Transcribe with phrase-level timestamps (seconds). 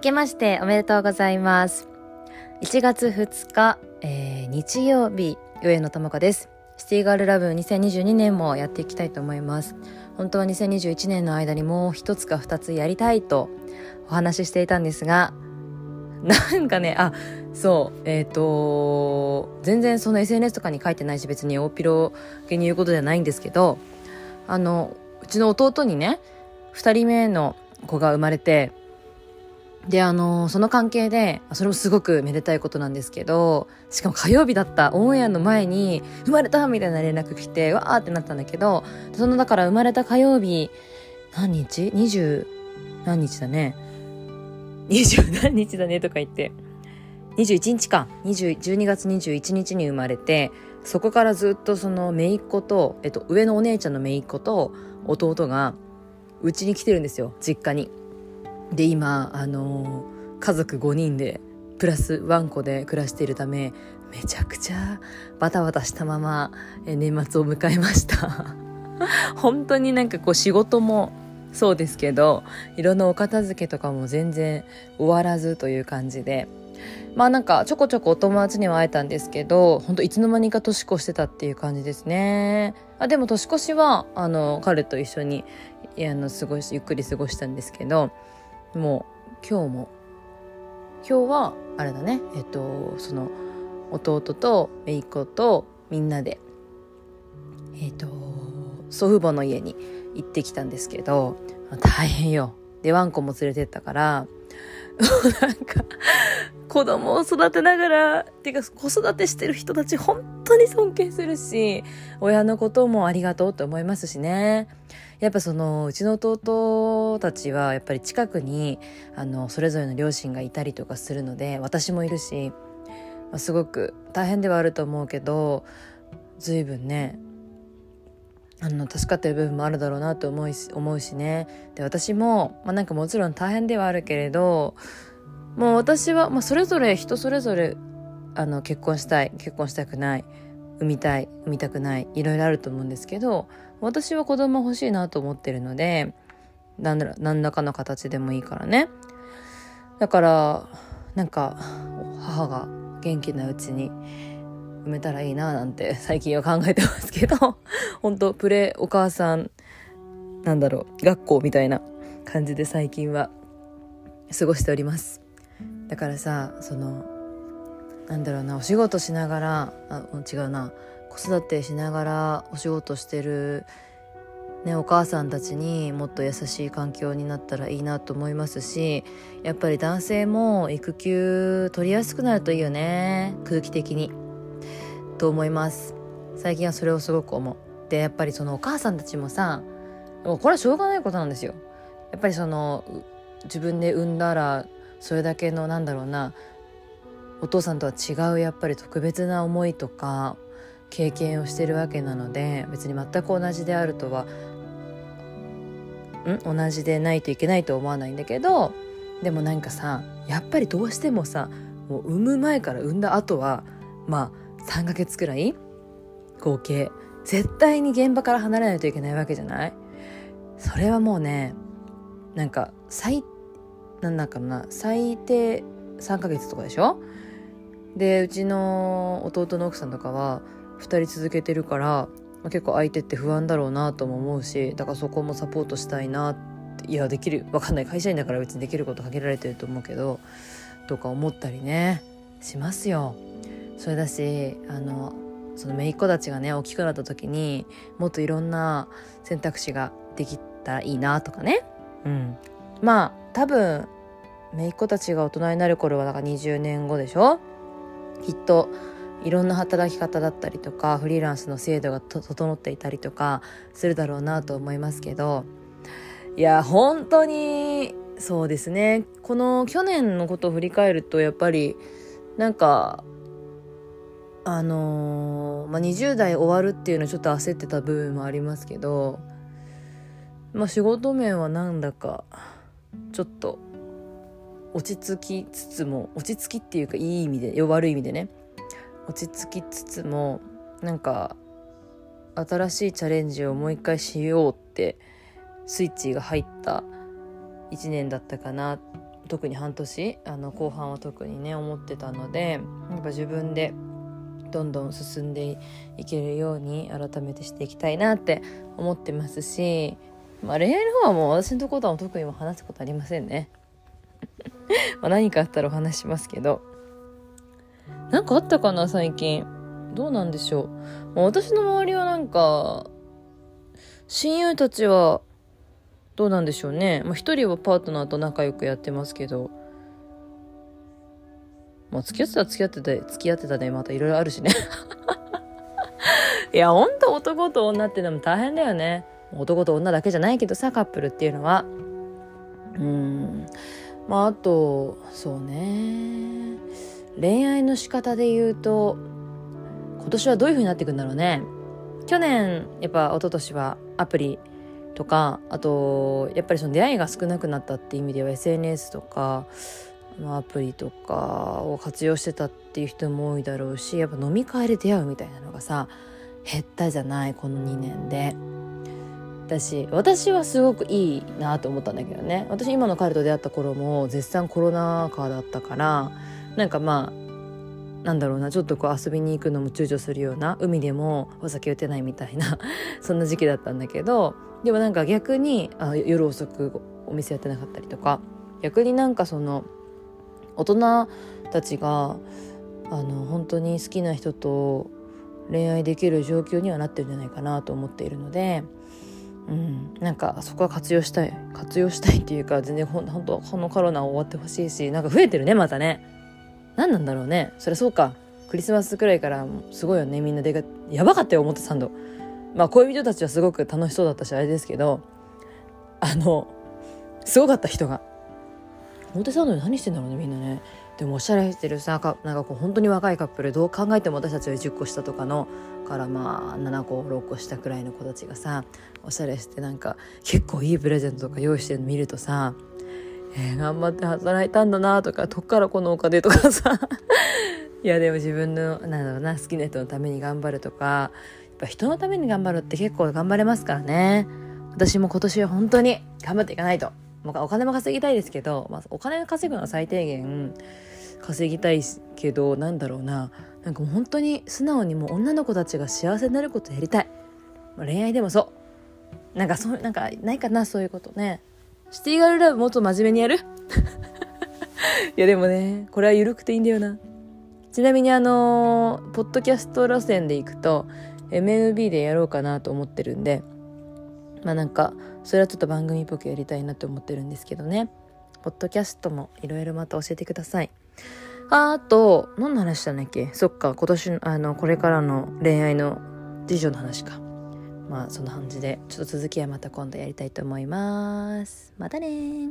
[0.00, 1.86] 明けましておめでとうございます。
[2.62, 6.48] 1月2日、えー、日曜日、上野智子です。
[6.78, 9.76] シティガールラブ2022年もやっていきたいと思います。
[10.16, 13.50] 本当は2021年の間にもう一つか二つやりたいと
[14.08, 15.34] お話ししていたんですが、
[16.22, 17.12] なんかね、あ、
[17.52, 22.14] そう、えっ、ー、と、全然その SNS とかに書いてないし別に大ピロ
[22.48, 23.76] げに言うことではないんですけど、
[24.48, 26.20] あの、うちの弟にね、
[26.72, 27.54] 二人目の
[27.86, 28.72] 子が生まれて、
[29.88, 38.84] で、あの、その関係で、それもすごくめでたいことなんですけど、しかも火曜日だったオンエアの前に、生まれたみたいな連絡来て、わーってなったんだけど、
[39.14, 40.70] そのだから生まれた火曜日、
[41.34, 42.46] 何日 ?20
[43.06, 43.74] 何日だね
[44.88, 46.00] ？20何日だね？
[46.00, 46.52] とか言って。
[47.36, 48.06] 21日か。
[48.24, 50.50] 20 12月21日に生まれて、
[50.84, 54.72] そこからずっとその姪っ子と、えっと、上のお姉ちゃんの姪っ子と
[55.06, 55.74] 弟が、
[56.42, 57.90] うちに来てるんですよ、実家に。
[58.72, 60.04] で今あの
[60.40, 61.40] 家族5人で
[61.78, 63.72] プラスワンコで暮らしているため
[64.10, 65.00] めちゃくちゃ
[65.38, 66.50] バタバタしたまま
[66.84, 68.54] 年末を迎えました。
[69.36, 71.12] 本当になんかこう仕事も
[71.52, 72.42] そうですけど
[72.76, 74.64] いろんなお片付けとかも全然
[74.98, 76.48] 終わらずという感じで。
[77.14, 82.74] まあなんかちょこちょこお友達には会えたんですけど本当いつの間にか年越してたっていう感じですね。
[82.98, 85.44] あでも年越しはあの彼と一緒に
[85.98, 88.10] あの過ごしゆっくり過ごしたんですけど
[88.74, 89.88] もう今日も。
[91.02, 92.20] 今日はあれだね。
[92.36, 93.30] えっとその
[93.90, 96.38] 弟と姪っ子とみんなで
[97.80, 98.06] えっと
[98.90, 99.74] 祖父母の家に
[100.14, 101.36] 行ってきたんですけど
[101.80, 102.54] 大変よ。
[102.82, 104.26] でワンコも連れてったから
[105.40, 105.84] なんか
[106.70, 111.82] 子供を育てながらっていうか子育てしてる人たち本当に尊敬するし
[112.20, 114.68] 親のこともありがとうと思いますしね。
[115.18, 118.78] やっぱそのうちの弟たちはやっぱり近くに
[119.16, 122.52] あのそれぞれの両親がいたりとかするので私もいるし、
[123.30, 125.64] まあ、すごく大変ではあると思うけど
[126.38, 127.18] 随分ね
[128.62, 131.48] あの助かってる部分もあるだろうなと思うし思うしね。
[131.74, 134.74] で私も、まあ、なんかもちろん大変ではあるけれど
[135.56, 137.76] もう私は、まあ、それぞれ人それぞれ
[138.34, 140.24] あの結婚したい結婚したくない
[140.78, 143.48] 産みたい産みたくないいろいろあると思うんですけど
[143.80, 146.14] 私は子供欲しいなと思ってるので
[146.78, 148.88] 何ら何らかの形でもいいからね。
[149.98, 150.68] だから
[151.14, 151.56] なんか
[152.20, 152.68] 母が
[153.02, 153.90] 元気なうちに
[154.84, 157.36] 産めたらいいななんて最近は考えてますけど
[158.00, 159.50] 本当プレお母さん
[160.44, 161.82] なんだろう学校みたいな
[162.24, 163.28] 感じで最近は
[164.36, 165.20] 過ごしております。
[165.90, 167.04] だからさその
[168.08, 170.02] なんだろうなお仕事しながらあ
[170.32, 170.72] 違うな
[171.10, 173.66] 子育てしながらお仕事してる、
[174.64, 179.02] ね、お母さんたちにもっと優しい環境になったらいいなと思いますし
[179.42, 184.12] やっぱり男性も育休取りやすくなるといいよね空気的に
[185.18, 185.94] と思います。
[186.36, 187.56] 最近はそれをすごく思う。
[187.90, 189.60] でやっぱりそのお母さんたちもさ
[190.24, 191.54] もうこれはしょうがないことなんですよ。
[192.12, 192.84] やっぱりその
[193.44, 194.66] 自分で産んだら
[195.00, 196.32] それだけのなんだろうな
[197.40, 200.36] お父さんとは違うやっぱり特別な思いとか
[200.90, 204.26] 経験をしてるわけなので別に全く同じであるとは
[206.26, 206.38] ん？
[206.44, 208.74] 同じでないといけないと思わないんだけど
[209.22, 211.48] でもなんかさやっぱりどうしてもさ
[211.88, 213.64] もう産む前から産んだ後は
[214.06, 215.54] まあ3ヶ月くらい
[216.40, 216.90] 合計
[217.24, 219.72] 絶対に現場から離れないといけないわけじゃない？
[220.58, 221.54] それはもうね
[222.34, 223.24] なんか最
[224.00, 225.62] なんだかな最低
[225.98, 226.98] 3ヶ月とかでしょ？
[227.96, 230.42] でうちの弟の奥さんとかは
[230.80, 232.08] 2人続けてるから、ま
[232.46, 236.36] あ、結構相手って不安だろうなとも思うしだからそこもサポートしたいなっ
[236.76, 240.20] ていやできるわかんない会社員だから別にできること限られてると思うけど
[240.88, 242.02] とか思ったりね
[242.40, 243.14] しますよ。
[243.76, 245.12] それだしあの
[245.56, 247.66] その姪っ子たちがね大きくなった時に
[247.98, 248.88] もっといろんな
[249.24, 251.64] 選択肢ができたらいいなとかね。
[252.04, 252.36] うん、
[252.82, 253.88] まあ多分
[254.54, 257.38] 姪っ子たちが大人になる頃はだから20年後でしょ？
[258.22, 258.68] きっと
[259.24, 263.42] いろんな働き方だったりとかフリーランスの制度が整っていたりとか
[263.74, 265.44] するだろうなと思いますけど。
[266.36, 269.04] いや本当にそうですね。
[269.22, 271.76] この去年のことを振り返るとやっぱり
[272.36, 273.02] なんか
[274.44, 279.18] あのー、まあ、20代終わるっていうのちょっと焦ってた部分もありますけど
[280.54, 282.24] まあ仕事面はなんだか
[283.12, 283.58] ちょっと
[284.72, 288.28] 落ち着きつつも落ち着きっていうかいい意味で悪い意味でね。
[289.08, 290.40] 落ち着きつつも
[290.82, 291.36] なんか
[292.34, 294.96] 新しいチャレンジをもう一回しようって
[295.66, 296.84] スイッチが入った
[297.72, 298.78] 1年だったかな。
[299.28, 302.60] 特に半年あの後半は特にね思ってたので
[302.90, 303.72] やっぱ自分で
[304.50, 305.56] どんどん進んで
[305.96, 308.42] いけるように改めてしていきたいなって
[308.76, 309.96] 思ってますし、
[310.42, 313.50] まあ、恋愛の方はもう私のところとは特にも話すことありませんね。
[315.00, 316.62] まあ何かあったらお話しますけど。
[318.10, 319.46] なんかあったかな最近。
[319.94, 320.68] どうなんでしょ
[321.14, 321.20] う。
[321.20, 322.86] 私の周りはなんか、
[324.06, 325.20] 親友たちは、
[326.16, 327.02] どうなんでしょうね。
[327.04, 329.50] まあ一人はパートナーと仲良くやってますけど、
[331.90, 333.70] まあ付き合ってたら付き合ってた、付き合ってたね。
[333.70, 334.50] またいろいろあるしね。
[336.52, 339.04] いや、ほんと男と女ってのも大変だよね。
[339.32, 341.64] 男と女だけじゃないけどさ、カップルっていうのは。
[342.78, 343.46] うん。
[344.08, 346.56] まああと、そうね。
[347.20, 348.96] 恋愛の仕方で言うと、
[350.00, 351.42] 今年はどういう風になっていくんだろうね。
[352.06, 354.38] 去年、やっぱ一昨年はアプリ
[354.94, 359.46] とか、あと、やっぱりその出会いが少なくなったっていう意味では SNS とか、
[360.28, 365.88] アプリとかを活用してたっていう人も多いだろうしやっぱ飲み会で出会うみたいなのがさ
[366.44, 368.36] 減ったじゃないこの2年で。
[369.50, 372.46] 私私はすごくいいなと思ったんだけどね。
[372.50, 376.12] 私今の彼と出会った頃も絶賛コロナ禍だったから
[376.56, 382.58] なんかまあなんだろうなちょっとこう遊びに行くのも躊躇するような海でもお酒打てないみたいな
[383.02, 388.20] そんな時期だったんだけどでもなんか逆にあ夜遅くお店やってなかったりとか
[388.62, 389.64] 逆になんかその
[390.56, 391.08] 大人
[391.50, 392.16] たちが
[392.90, 394.88] あの本当に好きな人と
[395.50, 398.62] 恋愛できる状況にはなってるんじゃないかなと思っているので、
[399.48, 401.36] うん、なんかそこは活用したい。
[401.54, 406.06] 活用したいっていうか全然ほん本当このコロナ終わってほしいしなんか増えてるねまたね。
[406.76, 407.52] 何なんだろうね。
[407.58, 408.12] それそうか。
[408.48, 410.20] クリスマスくらいからすごいよね。
[410.20, 411.90] みんな出かやばかったよ表参道。
[412.54, 415.00] まあ恋人たちはすごく楽しそうだったしあれですけど。
[416.00, 416.46] あの
[417.24, 418.00] すごかった人が。
[419.14, 420.62] 表参道で何してんだろうねみんなね。
[421.00, 425.48] でもおしゃれしてるさかなんかこう本当に若いカップルどう考えても私たちは10個下とかの
[425.88, 428.64] からまあ7個6個下くらいの子たちがさ
[429.02, 432.54] おしゃれしてなんか結構いいプレゼントとか用意してるの見るとさ
[433.34, 436.80] えー、頑張って働いたんだなとかどっからこのお金とかさ。
[437.82, 441.10] いやでも自分のなんだろうな好きな人のために頑張るとかや
[441.54, 444.26] っぱ人のために頑張るって結構頑張れますからね。
[444.72, 446.92] 私も今年は本当に頑張っていかないと。
[447.24, 450.54] お金も稼ぎたいですけど、まあ、お金稼ぐのは最低限
[451.20, 451.82] 稼ぎたい
[452.16, 453.30] けどなんだろうな。
[453.64, 457.10] なんかもう本当に素直にもう女の子たちが幸せになることやりたい、
[457.76, 458.52] まあ、恋愛でもそ
[459.34, 459.38] う。
[459.38, 461.42] なんかそうなんかないかなそういうことね。
[461.90, 463.36] シティガールラブもっと真面目にやる？
[465.16, 466.98] いやでもねこれは緩くていいんだよな。
[467.70, 470.86] ちなみにあのー、ポッドキャスト路線で行くと
[471.30, 473.44] MNB でやろうかなと思ってるんで
[474.42, 477.90] まあなんかそれはちょっと番組っぽくやりたいなって思ってるんですけどね。
[478.42, 480.70] ポッドキャストもいろいろまた教えてください。
[481.50, 483.28] ああと何の話したんだっけ？
[483.32, 485.98] そっか今年あのこれからの恋愛の
[486.46, 487.18] 次女の話か。
[487.88, 491.74] まあそんな感じでちょっと続きはまた今度やりたいと思います。
[491.76, 492.50] またね